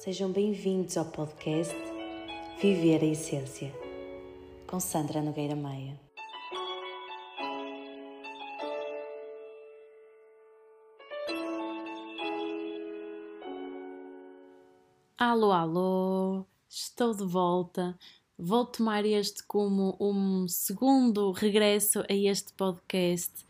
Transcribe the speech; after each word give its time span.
Sejam 0.00 0.32
bem-vindos 0.32 0.96
ao 0.96 1.04
podcast 1.04 1.76
Viver 2.58 3.02
a 3.02 3.06
Essência, 3.06 3.70
com 4.66 4.80
Sandra 4.80 5.20
Nogueira 5.20 5.54
Maia. 5.54 6.00
Alô, 15.18 15.52
alô, 15.52 16.46
estou 16.66 17.14
de 17.14 17.26
volta. 17.26 17.94
Vou 18.38 18.64
tomar 18.64 19.04
este 19.04 19.44
como 19.46 19.98
um 20.00 20.48
segundo 20.48 21.30
regresso 21.30 22.00
a 22.08 22.14
este 22.14 22.54
podcast, 22.54 23.44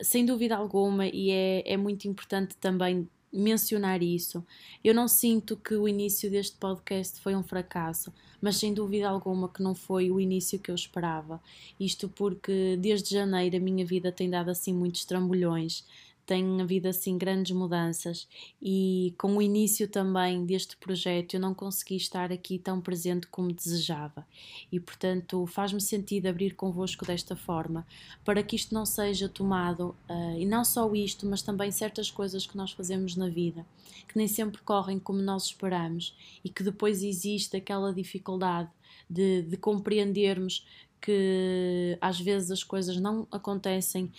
sem 0.00 0.26
dúvida 0.26 0.56
alguma, 0.56 1.06
e 1.06 1.30
é, 1.30 1.74
é 1.74 1.76
muito 1.76 2.08
importante 2.08 2.56
também 2.56 3.08
mencionar 3.32 4.02
isso. 4.02 4.44
Eu 4.84 4.94
não 4.94 5.08
sinto 5.08 5.56
que 5.56 5.74
o 5.74 5.88
início 5.88 6.30
deste 6.30 6.56
podcast 6.56 7.20
foi 7.20 7.34
um 7.34 7.42
fracasso, 7.42 8.12
mas 8.40 8.56
sem 8.56 8.74
dúvida 8.74 9.08
alguma 9.08 9.48
que 9.48 9.62
não 9.62 9.74
foi 9.74 10.10
o 10.10 10.20
início 10.20 10.58
que 10.58 10.70
eu 10.70 10.74
esperava. 10.74 11.40
Isto 11.80 12.08
porque 12.08 12.76
desde 12.78 13.14
janeiro 13.14 13.56
a 13.56 13.60
minha 13.60 13.86
vida 13.86 14.12
tem 14.12 14.28
dado 14.28 14.50
assim 14.50 14.74
muitos 14.74 15.04
trambolhões 15.04 15.84
tem 16.24 16.60
havido 16.60 16.88
assim 16.88 17.18
grandes 17.18 17.52
mudanças. 17.52 18.28
E 18.60 19.14
com 19.18 19.36
o 19.36 19.42
início 19.42 19.88
também 19.88 20.44
deste 20.44 20.76
projeto 20.76 21.34
eu 21.34 21.40
não 21.40 21.54
consegui 21.54 21.96
estar 21.96 22.32
aqui 22.32 22.58
tão 22.58 22.80
presente 22.80 23.26
como 23.26 23.52
desejava. 23.52 24.26
E 24.70 24.78
portanto 24.78 25.46
faz-me 25.46 25.80
sentido 25.80 26.26
abrir 26.26 26.54
convosco 26.54 27.04
desta 27.04 27.34
forma 27.34 27.86
para 28.24 28.42
que 28.42 28.56
isto 28.56 28.74
não 28.74 28.86
seja 28.86 29.28
tomado 29.28 29.94
uh, 30.08 30.38
e 30.38 30.46
não 30.46 30.64
só 30.64 30.92
isto 30.94 31.26
mas 31.26 31.42
também 31.42 31.70
certas 31.70 32.10
coisas 32.10 32.46
que 32.46 32.56
nós 32.56 32.72
fazemos 32.72 33.16
na 33.16 33.28
vida 33.28 33.66
que 34.08 34.16
nem 34.16 34.28
sempre 34.28 34.60
correm 34.62 34.98
como 34.98 35.20
nós 35.20 35.44
esperamos 35.44 36.14
e 36.44 36.48
que 36.48 36.62
depois 36.62 37.02
existe 37.02 37.56
aquela 37.56 37.92
dificuldade 37.92 38.70
de, 39.08 39.42
de 39.42 39.56
compreendermos 39.56 40.66
que 41.00 41.98
às 42.00 42.20
vezes 42.20 42.50
as 42.50 42.62
coisas 42.62 42.96
não 42.96 43.26
acontecem 43.30 44.12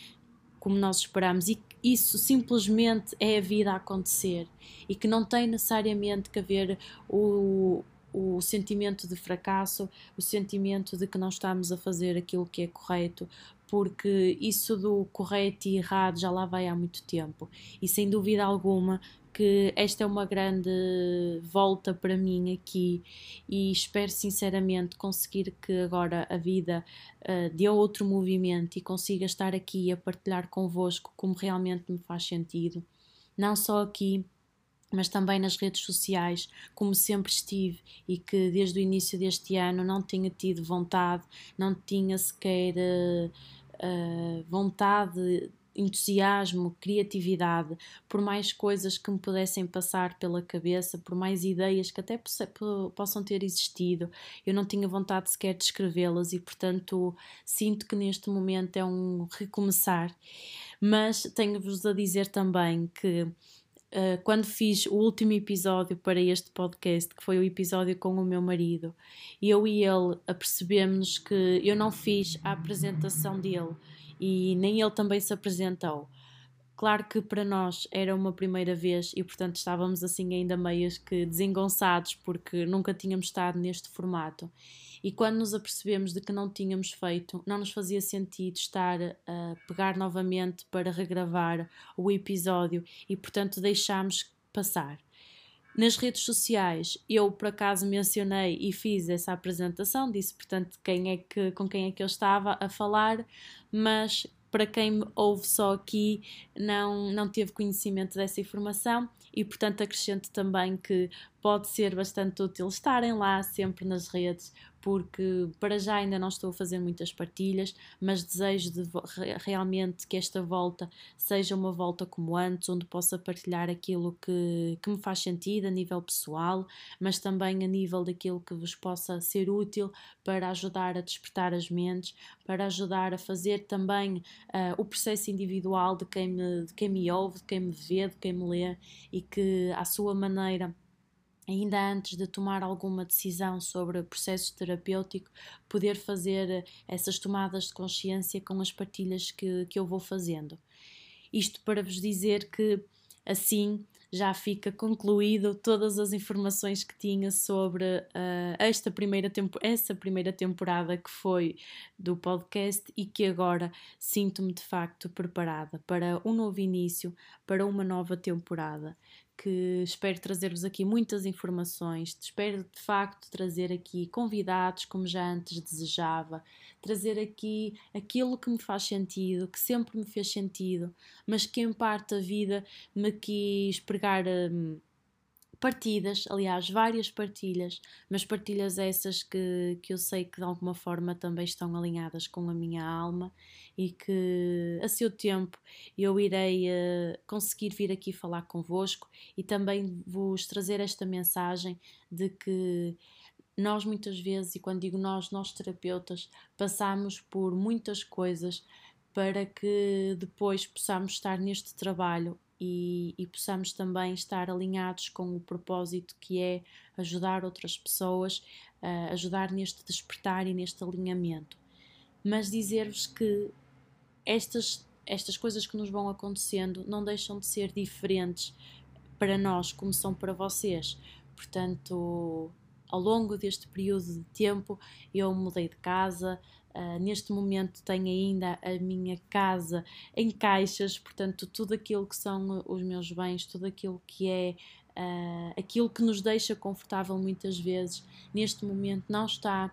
como 0.64 0.78
nós 0.78 1.00
esperamos 1.00 1.50
e 1.50 1.60
isso 1.84 2.18
simplesmente 2.18 3.14
é 3.20 3.38
a 3.38 3.42
vida 3.42 3.74
a 3.74 3.76
acontecer 3.76 4.48
e 4.88 4.96
que 4.96 5.10
não 5.10 5.26
tem 5.26 5.46
necessariamente 5.46 6.30
que 6.30 6.40
haver 6.40 6.80
o, 7.10 7.84
o 8.14 8.40
sentimento 8.40 9.06
de 9.06 9.18
fracasso, 9.18 9.90
o 10.18 10.22
sentimento 10.22 10.96
de 10.96 11.06
que 11.06 11.18
não 11.18 11.28
estamos 11.28 11.70
a 11.70 11.76
fazer 11.76 12.16
aquilo 12.16 12.46
que 12.46 12.62
é 12.62 12.68
correto, 12.68 13.28
porque 13.68 14.38
isso 14.40 14.78
do 14.78 15.06
correto 15.12 15.68
e 15.68 15.76
errado 15.76 16.18
já 16.18 16.32
lá 16.32 16.46
vai 16.46 16.70
há 16.70 16.74
muito 16.74 17.04
tempo. 17.04 17.50
E 17.82 17.88
sem 17.90 18.10
dúvida 18.10 18.46
alguma 18.46 19.02
que 19.34 19.74
esta 19.76 20.04
é 20.04 20.08
uma 20.08 20.26
grande 20.26 20.70
volta 21.42 21.94
para 21.94 22.16
mim 22.16 22.54
aqui 22.54 23.04
e 23.50 23.72
espero 23.72 24.12
sinceramente 24.12 24.96
conseguir 24.96 25.56
que 25.62 25.74
agora 25.82 26.28
a 26.30 26.38
vida 26.38 26.86
uh, 27.22 27.56
dê 27.56 27.68
outro 27.68 28.06
movimento 28.06 28.78
e 28.78 28.82
consiga 28.82 29.26
estar 29.26 29.56
aqui 29.56 29.92
a 29.92 29.98
partilhar 29.98 30.48
convosco 30.50 31.12
como 31.18 31.34
realmente 31.34 31.92
me 31.92 31.98
faz 31.98 32.28
sentido. 32.28 32.84
Não 33.36 33.56
só 33.56 33.82
aqui, 33.82 34.24
mas 34.92 35.10
também 35.10 35.40
nas 35.40 35.58
redes 35.58 35.82
sociais, 35.82 36.48
como 36.76 36.94
sempre 36.94 37.32
estive 37.32 37.80
e 38.08 38.20
que 38.20 38.52
desde 38.52 38.80
o 38.80 38.82
início 38.82 39.18
deste 39.18 39.56
ano 39.56 39.84
não 39.84 40.04
tinha 40.04 40.30
tido 40.30 40.64
vontade, 40.64 41.24
não 41.58 41.74
tinha 41.74 42.16
sequer 42.20 42.76
uh, 42.76 43.32
uh, 43.84 44.46
vontade 44.48 45.52
entusiasmo, 45.76 46.76
criatividade, 46.80 47.78
por 48.08 48.22
mais 48.22 48.54
coisas 48.54 48.98
que 48.98 49.10
me 49.10 49.18
pudessem 49.18 49.66
passar 49.66 50.18
pela 50.20 50.42
cabeça, 50.42 50.98
por 50.98 51.16
mais 51.16 51.44
ideias 51.44 51.92
que 51.92 52.00
até 52.00 52.20
possam 52.96 53.24
ter 53.24 53.44
existido, 53.44 54.10
eu 54.46 54.54
não 54.54 54.66
tinha 54.66 54.88
vontade 54.88 55.32
sequer 55.32 55.56
de 55.56 55.64
escrevê-las 55.64 56.34
e, 56.34 56.40
portanto, 56.40 57.16
sinto 57.46 57.86
que 57.88 57.96
neste 57.96 58.30
momento 58.30 58.78
é 58.78 58.86
um 58.86 59.28
recomeçar. 59.32 60.16
Mas 60.80 61.24
tenho-vos 61.36 61.86
a 61.86 61.94
dizer 61.94 62.28
também 62.28 62.90
que 62.94 63.28
Uh, 63.94 64.18
quando 64.24 64.44
fiz 64.44 64.88
o 64.88 64.96
último 64.96 65.34
episódio 65.34 65.96
para 65.96 66.20
este 66.20 66.50
podcast, 66.50 67.14
que 67.14 67.24
foi 67.24 67.38
o 67.38 67.44
episódio 67.44 67.96
com 67.96 68.16
o 68.16 68.26
meu 68.26 68.42
marido, 68.42 68.92
eu 69.40 69.68
e 69.68 69.84
ele 69.84 70.18
apercebemos 70.26 71.20
que 71.20 71.62
eu 71.64 71.76
não 71.76 71.92
fiz 71.92 72.40
a 72.44 72.54
apresentação 72.54 73.40
dele 73.40 73.76
e 74.20 74.56
nem 74.56 74.82
ele 74.82 74.92
também 74.92 75.20
se 75.20 75.34
apresentou. 75.34 76.10
Claro 76.76 77.06
que 77.06 77.22
para 77.22 77.46
nós 77.46 77.88
era 77.92 78.16
uma 78.16 78.34
primeira 78.34 78.76
vez 78.76 79.14
e, 79.16 79.24
portanto, 79.24 79.56
estávamos 79.56 80.04
assim 80.04 80.34
ainda 80.34 80.58
meias 80.58 80.98
que 80.98 81.26
desengonçados 81.26 82.16
porque 82.16 82.66
nunca 82.66 82.94
tínhamos 82.94 83.28
estado 83.28 83.60
neste 83.60 83.88
formato. 83.90 84.52
E 85.04 85.12
quando 85.12 85.38
nos 85.38 85.54
apercebemos 85.54 86.14
de 86.14 86.22
que 86.22 86.34
não 86.34 86.50
tínhamos 86.50 86.92
feito, 86.92 87.44
não 87.46 87.58
nos 87.58 87.72
fazia 87.72 88.02
sentido 88.02 88.56
estar 88.56 89.00
a 89.28 89.56
pegar 89.68 89.98
novamente 89.98 90.66
para 90.72 90.92
regravar 90.92 91.70
o 91.96 92.10
episódio 92.10 92.84
e, 93.08 93.16
portanto, 93.16 93.62
deixámos 93.62 94.32
passar. 94.52 94.98
Nas 95.76 95.96
redes 95.96 96.22
sociais, 96.22 96.98
eu 97.10 97.32
por 97.32 97.48
acaso 97.48 97.86
mencionei 97.86 98.58
e 98.62 98.72
fiz 98.72 99.10
essa 99.10 99.34
apresentação, 99.34 100.12
disse 100.12 100.34
portanto 100.34 100.78
quem 100.84 101.12
é 101.12 101.18
que, 101.18 101.52
com 101.52 101.68
quem 101.68 101.88
é 101.88 101.92
que 101.92 102.04
eu 102.04 102.08
estava 102.08 102.58
a 102.60 102.70
falar, 102.70 103.26
mas 103.72 104.28
para 104.52 104.68
quem 104.68 104.92
me 104.92 105.06
ouve 105.16 105.48
só 105.48 105.74
aqui 105.74 106.22
não, 106.56 107.12
não 107.12 107.28
teve 107.28 107.52
conhecimento 107.52 108.14
dessa 108.14 108.40
informação 108.40 109.10
e 109.36 109.44
portanto 109.44 109.82
acrescento 109.82 110.30
também 110.30 110.78
que 110.78 111.10
pode 111.44 111.68
ser 111.68 111.94
bastante 111.94 112.42
útil 112.42 112.70
estarem 112.70 113.12
lá 113.12 113.44
sempre 113.44 113.86
nas 113.86 114.08
redes 114.08 114.54
porque 114.84 115.50
para 115.62 115.80
já 115.80 115.96
ainda 115.96 116.20
não 116.20 116.28
estou 116.28 116.50
a 116.50 116.54
fazer 116.54 116.78
muitas 116.78 117.12
partilhas, 117.14 117.74
mas 118.02 118.22
desejo 118.22 118.70
de, 118.70 118.84
realmente 119.40 120.06
que 120.06 120.18
esta 120.18 120.44
volta 120.44 120.90
seja 121.18 121.56
uma 121.56 121.72
volta 121.72 122.06
como 122.06 122.36
antes, 122.36 122.68
onde 122.68 122.86
possa 122.86 123.18
partilhar 123.18 123.70
aquilo 123.70 124.18
que, 124.22 124.78
que 124.82 124.90
me 124.90 124.98
faz 124.98 125.20
sentido 125.20 125.68
a 125.68 125.72
nível 125.72 126.02
pessoal, 126.02 126.68
mas 127.00 127.18
também 127.18 127.64
a 127.64 127.68
nível 127.68 128.04
daquilo 128.04 128.42
que 128.42 128.54
vos 128.54 128.76
possa 128.76 129.22
ser 129.22 129.50
útil 129.50 129.90
para 130.22 130.50
ajudar 130.50 130.98
a 130.98 131.02
despertar 131.02 131.54
as 131.54 131.70
mentes, 131.70 132.14
para 132.46 132.66
ajudar 132.66 133.14
a 133.14 133.18
fazer 133.18 133.60
também 133.60 134.18
uh, 134.18 134.76
o 134.78 134.84
processo 134.84 135.32
individual 135.32 135.96
de 135.96 136.06
quem, 136.06 136.28
me, 136.28 136.66
de 136.66 136.74
quem 136.74 136.90
me 136.90 137.10
ouve, 137.10 137.38
de 137.38 137.46
quem 137.46 137.62
me 137.62 137.72
vê, 137.72 138.10
de 138.10 138.16
quem 138.18 138.34
me 138.34 138.44
lê 138.50 138.78
e 139.14 139.22
que, 139.22 139.72
à 139.78 139.86
sua 139.86 140.14
maneira, 140.14 140.76
ainda 141.48 141.92
antes 141.92 142.18
de 142.18 142.28
tomar 142.28 142.64
alguma 142.64 143.06
decisão 143.06 143.60
sobre 143.60 144.00
o 144.00 144.04
processo 144.04 144.56
terapêutico, 144.56 145.30
poder 145.68 145.96
fazer 145.96 146.66
essas 146.88 147.20
tomadas 147.20 147.66
de 147.66 147.74
consciência 147.74 148.42
com 148.42 148.60
as 148.62 148.72
partilhas 148.72 149.32
que, 149.32 149.66
que 149.68 149.80
eu 149.80 149.86
vou 149.86 150.00
fazendo. 150.00 150.58
Isto 151.32 151.62
para 151.62 151.82
vos 151.82 152.00
dizer 152.00 152.50
que 152.50 152.84
assim 153.26 153.86
já 154.14 154.32
fica 154.32 154.72
concluído 154.72 155.56
todas 155.56 155.98
as 155.98 156.14
informações 156.14 156.84
que 156.84 156.96
tinha 156.96 157.32
sobre 157.32 157.84
uh, 157.84 158.56
esta 158.60 158.92
primeira 158.92 159.32
essa 159.60 159.96
primeira 159.96 160.32
temporada 160.32 160.96
que 160.96 161.10
foi 161.10 161.56
do 161.98 162.16
podcast 162.16 162.94
e 162.96 163.08
que 163.08 163.26
agora 163.26 163.72
sinto-me 163.98 164.54
de 164.54 164.62
facto 164.62 165.10
preparada 165.10 165.82
para 165.88 166.22
um 166.24 166.32
novo 166.32 166.60
início, 166.60 167.16
para 167.48 167.66
uma 167.66 167.84
nova 167.84 168.16
temporada 168.16 168.96
que 169.38 169.82
espero 169.84 170.20
trazer-vos 170.20 170.64
aqui 170.64 170.86
muitas 170.86 171.26
informações, 171.26 172.18
espero 172.20 172.64
de 172.64 172.80
facto 172.80 173.30
trazer 173.30 173.72
aqui 173.72 174.08
convidados 174.08 174.86
como 174.86 175.06
já 175.08 175.24
antes 175.24 175.60
desejava, 175.60 176.44
trazer 176.82 177.20
aqui 177.20 177.74
aquilo 177.94 178.38
que 178.38 178.50
me 178.50 178.62
faz 178.62 178.84
sentido, 178.84 179.48
que 179.48 179.60
sempre 179.60 179.98
me 179.98 180.06
fez 180.06 180.32
sentido, 180.32 180.94
mas 181.26 181.46
que 181.46 181.62
em 181.62 181.74
parte 181.74 182.16
a 182.16 182.20
vida 182.20 182.66
me 182.96 183.12
quis 183.12 183.80
pregar. 183.80 184.26
Hum, 184.28 184.80
partidas, 185.64 186.26
aliás, 186.30 186.70
várias 186.70 187.10
partilhas, 187.10 187.80
mas 188.10 188.26
partilhas 188.26 188.78
essas 188.78 189.24
que, 189.24 189.80
que 189.82 189.94
eu 189.94 189.98
sei 189.98 190.26
que 190.26 190.40
de 190.40 190.44
alguma 190.44 190.74
forma 190.74 191.16
também 191.16 191.46
estão 191.46 191.74
alinhadas 191.74 192.28
com 192.28 192.50
a 192.50 192.54
minha 192.54 192.86
alma 192.86 193.34
e 193.78 193.90
que 193.92 194.78
a 194.84 194.90
seu 194.90 195.10
tempo 195.10 195.58
eu 195.98 196.20
irei 196.20 196.68
uh, 196.68 197.18
conseguir 197.26 197.70
vir 197.70 197.94
aqui 197.94 198.12
falar 198.12 198.42
convosco 198.42 199.10
e 199.38 199.42
também 199.42 200.04
vos 200.06 200.46
trazer 200.48 200.82
esta 200.82 201.06
mensagem 201.06 201.80
de 202.12 202.28
que 202.28 202.98
nós 203.58 203.86
muitas 203.86 204.20
vezes, 204.20 204.56
e 204.56 204.60
quando 204.60 204.82
digo 204.82 204.98
nós, 204.98 205.32
nós 205.32 205.54
terapeutas, 205.54 206.30
passamos 206.58 207.22
por 207.22 207.56
muitas 207.56 208.04
coisas 208.04 208.66
para 209.14 209.46
que 209.46 210.18
depois 210.20 210.68
possamos 210.68 211.14
estar 211.14 211.40
neste 211.40 211.74
trabalho 211.74 212.38
e, 212.60 213.14
e, 213.18 213.28
possamos 213.28 213.74
também 213.74 214.14
estar 214.14 214.50
alinhados 214.50 215.10
com 215.10 215.36
o 215.36 215.40
propósito 215.40 216.16
que 216.20 216.40
é 216.40 216.64
ajudar 216.98 217.44
outras 217.44 217.78
pessoas, 217.78 218.40
uh, 218.82 219.12
ajudar 219.12 219.52
neste 219.52 219.84
despertar 219.84 220.48
e 220.48 220.54
neste 220.54 220.84
alinhamento. 220.84 221.58
Mas 222.24 222.50
dizer-vos 222.50 223.08
que 223.08 223.50
estas, 224.26 224.88
estas 225.06 225.36
coisas 225.36 225.68
que 225.68 225.76
nos 225.76 225.90
vão 225.90 226.08
acontecendo 226.08 226.86
não 226.88 227.04
deixam 227.04 227.40
de 227.40 227.46
ser 227.46 227.72
diferentes 227.72 228.56
para 229.20 229.38
nós 229.38 229.72
como 229.74 229.94
são 229.94 230.14
para 230.14 230.32
vocês, 230.32 230.98
Portanto, 231.36 232.52
ao 232.88 233.00
longo 233.00 233.38
deste 233.38 233.68
período 233.68 234.06
de 234.06 234.24
tempo, 234.34 234.80
eu 235.14 235.34
mudei 235.34 235.68
de 235.68 235.76
casa. 235.78 236.40
Uh, 236.76 237.00
neste 237.00 237.32
momento 237.32 237.84
tenho 237.84 238.08
ainda 238.08 238.58
a 238.62 238.80
minha 238.80 239.20
casa 239.30 239.86
em 240.16 240.32
caixas, 240.32 240.98
portanto, 240.98 241.46
tudo 241.46 241.74
aquilo 241.76 242.08
que 242.08 242.16
são 242.16 242.64
os 242.68 242.82
meus 242.82 243.12
bens, 243.12 243.46
tudo 243.46 243.68
aquilo 243.68 244.02
que 244.08 244.28
é 244.28 244.56
uh, 244.98 245.54
aquilo 245.58 245.90
que 245.90 246.02
nos 246.02 246.22
deixa 246.22 246.56
confortável 246.56 247.18
muitas 247.18 247.60
vezes, 247.60 248.04
neste 248.34 248.66
momento 248.66 249.06
não 249.08 249.26
está 249.26 249.72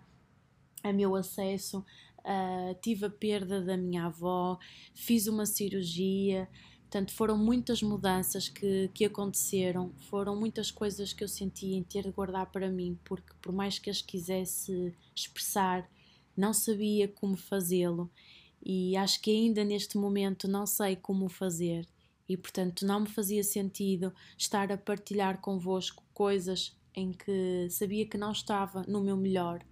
a 0.83 0.93
meu 0.93 1.15
acesso. 1.15 1.83
Uh, 2.19 2.75
tive 2.83 3.07
a 3.07 3.09
perda 3.09 3.59
da 3.59 3.75
minha 3.75 4.05
avó, 4.05 4.59
fiz 4.93 5.25
uma 5.25 5.47
cirurgia, 5.47 6.47
Portanto, 6.91 7.13
foram 7.13 7.37
muitas 7.37 7.81
mudanças 7.81 8.49
que, 8.49 8.89
que 8.93 9.05
aconteceram, 9.05 9.93
foram 10.09 10.35
muitas 10.35 10.69
coisas 10.69 11.13
que 11.13 11.23
eu 11.23 11.27
senti 11.27 11.67
em 11.67 11.81
ter 11.81 12.03
de 12.03 12.11
guardar 12.11 12.47
para 12.47 12.69
mim, 12.69 12.99
porque 13.05 13.31
por 13.41 13.53
mais 13.53 13.79
que 13.79 13.89
as 13.89 14.01
quisesse 14.01 14.93
expressar, 15.15 15.89
não 16.35 16.53
sabia 16.53 17.07
como 17.07 17.35
fazê-lo. 17.35 18.09
E 18.63 18.95
acho 18.95 19.21
que 19.21 19.31
ainda 19.31 19.63
neste 19.63 19.97
momento 19.97 20.47
não 20.47 20.65
sei 20.65 20.95
como 20.95 21.27
fazer. 21.29 21.87
E 22.29 22.37
portanto 22.37 22.85
não 22.85 23.01
me 23.01 23.07
fazia 23.07 23.43
sentido 23.43 24.13
estar 24.37 24.71
a 24.71 24.77
partilhar 24.77 25.41
convosco 25.41 26.03
coisas 26.13 26.77
em 26.95 27.11
que 27.11 27.67
sabia 27.69 28.05
que 28.05 28.17
não 28.17 28.31
estava 28.31 28.83
no 28.87 29.01
meu 29.01 29.17
melhor. 29.17 29.65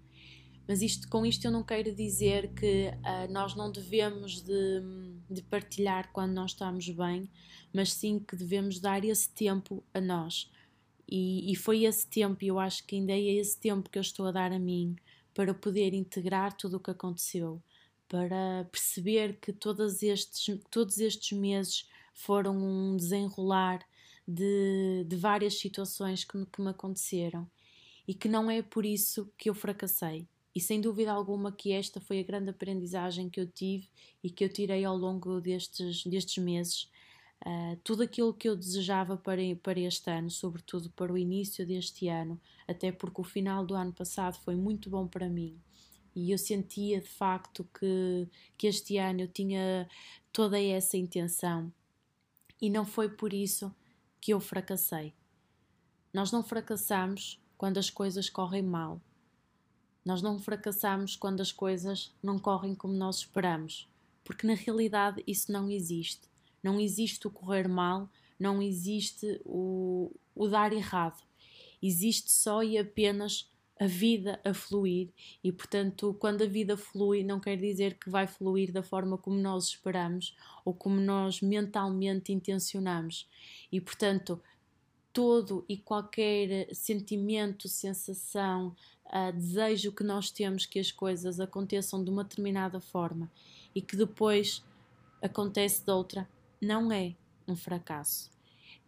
Mas 0.68 0.84
isto, 0.84 1.10
com 1.10 1.26
isto 1.26 1.46
eu 1.46 1.52
não 1.52 1.64
quero 1.64 1.94
dizer 1.96 2.54
que 2.54 2.90
uh, 2.90 3.32
nós 3.32 3.56
não 3.56 3.72
devemos 3.72 4.44
de, 4.44 4.84
de, 5.28 5.42
partilhar 5.42 6.12
quando 6.14 6.34
nós 6.34 6.52
estamos 6.52 6.88
bem, 6.90 7.28
mas 7.74 7.92
sim 7.92 8.20
que 8.20 8.36
devemos 8.36 8.80
dar 8.80 9.04
esse 9.04 9.30
tempo 9.32 9.84
a 9.92 10.00
nós. 10.00 10.48
E, 11.08 11.52
e 11.52 11.56
foi 11.56 11.86
esse 11.86 12.06
tempo, 12.08 12.44
e 12.44 12.50
eu 12.50 12.60
acho 12.60 12.86
que 12.86 12.96
ainda 12.96 13.14
é 13.14 13.20
esse 13.20 13.60
tempo 13.60 13.90
que 13.90 13.98
eu 13.98 14.02
estou 14.02 14.28
a 14.28 14.32
dar 14.32 14.52
a 14.52 14.60
mim 14.60 14.96
para 15.40 15.54
poder 15.54 15.94
integrar 15.94 16.52
tudo 16.52 16.76
o 16.76 16.80
que 16.82 16.92
aconteceu, 16.92 17.64
para 18.10 18.68
perceber 18.70 19.40
que 19.40 19.54
todos 19.54 20.04
estes, 20.04 20.60
todos 20.70 20.98
estes 20.98 21.32
meses 21.32 21.88
foram 22.14 22.58
um 22.58 22.98
desenrolar 22.98 23.80
de, 24.28 25.06
de 25.08 25.16
várias 25.16 25.58
situações 25.58 26.26
que, 26.26 26.46
que 26.46 26.62
me 26.62 26.72
aconteceram 26.72 27.50
e 28.06 28.14
que 28.14 28.28
não 28.28 28.52
é 28.52 28.62
por 28.62 28.86
isso 28.86 29.32
que 29.38 29.50
eu 29.50 29.54
fracassei 29.54 30.28
e 30.54 30.60
sem 30.60 30.82
dúvida 30.82 31.14
alguma 31.14 31.54
que 31.54 31.72
esta 31.72 32.02
foi 32.02 32.20
a 32.20 32.24
grande 32.24 32.50
aprendizagem 32.50 33.30
que 33.30 33.40
eu 33.40 33.48
tive 33.48 33.88
e 34.22 34.30
que 34.30 34.44
eu 34.44 34.52
tirei 34.52 34.84
ao 34.84 34.98
longo 34.98 35.40
destes, 35.40 36.04
destes 36.04 36.44
meses. 36.44 36.90
Uh, 37.46 37.78
tudo 37.84 38.04
aquilo 38.04 38.34
que 38.34 38.50
eu 38.50 38.56
desejava 38.56 39.16
para, 39.16 39.42
para 39.64 39.80
este 39.80 40.10
ano, 40.12 40.30
sobretudo 40.30 40.90
para 40.90 41.14
o 41.14 41.18
início 41.18 41.66
deste 41.66 42.08
ano, 42.10 42.40
até 42.68 42.92
porque 42.92 43.22
o 43.22 43.24
final 43.24 43.66
do 43.66 43.76
ano 43.76 43.94
passado 43.94 44.38
foi 44.40 44.56
muito 44.56 44.90
bom 44.90 45.08
para 45.08 45.30
mim 45.30 45.58
e 46.16 46.32
eu 46.32 46.38
sentia 46.38 47.00
de 47.00 47.08
facto 47.08 47.68
que, 47.80 48.28
que 48.58 48.68
este 48.68 48.98
ano 48.98 49.22
eu 49.22 49.28
tinha 49.28 49.88
toda 50.34 50.62
essa 50.62 50.98
intenção 50.98 51.72
e 52.62 52.70
não 52.70 52.86
foi 52.86 53.10
por 53.10 53.34
isso 53.34 53.74
que 54.20 54.34
eu 54.34 54.40
fracassei. 54.40 55.14
Nós 56.14 56.32
não 56.32 56.44
fracassamos 56.44 57.42
quando 57.58 57.78
as 57.78 57.90
coisas 57.90 58.30
correm 58.30 58.64
mal, 58.64 59.02
nós 60.04 60.22
não 60.22 60.40
fracassamos 60.40 61.16
quando 61.16 61.42
as 61.42 61.52
coisas 61.52 62.14
não 62.22 62.40
correm 62.40 62.74
como 62.74 62.94
nós 62.94 63.18
esperamos, 63.18 63.88
porque 64.24 64.48
na 64.48 64.56
realidade 64.56 65.24
isso 65.28 65.52
não 65.52 65.70
existe. 65.70 66.28
Não 66.64 66.80
existe 66.80 67.28
o 67.28 67.32
correr 67.32 67.68
mal, 67.68 68.10
não 68.40 68.62
existe 68.62 69.42
o, 69.46 70.12
o 70.36 70.48
dar 70.48 70.74
errado. 70.74 71.22
Existe 71.82 72.32
só 72.32 72.64
e 72.64 72.78
apenas 72.78 73.50
a 73.80 73.88
vida 73.88 74.40
a 74.44 74.54
fluir 74.54 75.10
e, 75.42 75.54
portanto, 75.54 76.14
quando 76.20 76.44
a 76.44 76.48
vida 76.48 76.76
flui, 76.76 77.24
não 77.24 77.40
quer 77.40 77.56
dizer 77.56 77.98
que 77.98 78.10
vai 78.10 78.28
fluir 78.28 78.74
da 78.74 78.84
forma 78.84 79.18
como 79.18 79.38
nós 79.38 79.68
esperamos 79.68 80.36
ou 80.66 80.74
como 80.74 81.00
nós 81.00 81.42
mentalmente 81.42 82.34
intencionamos. 82.34 83.26
E, 83.72 83.80
portanto, 83.80 84.42
todo 85.14 85.64
e 85.70 85.78
qualquer 85.78 86.74
sentimento, 86.76 87.70
sensação, 87.70 88.76
uh, 89.06 89.32
desejo 89.34 89.94
que 89.94 90.04
nós 90.04 90.30
temos 90.30 90.66
que 90.66 90.80
as 90.80 90.92
coisas 90.92 91.40
aconteçam 91.40 92.04
de 92.04 92.10
uma 92.10 92.24
determinada 92.24 92.82
forma 92.82 93.32
e 93.74 93.82
que 93.82 93.96
depois 93.96 94.64
acontece 95.22 95.86
de 95.86 95.92
outra, 95.92 96.28
não 96.62 96.92
é 96.92 97.16
um 97.48 97.56
fracasso. 97.56 98.32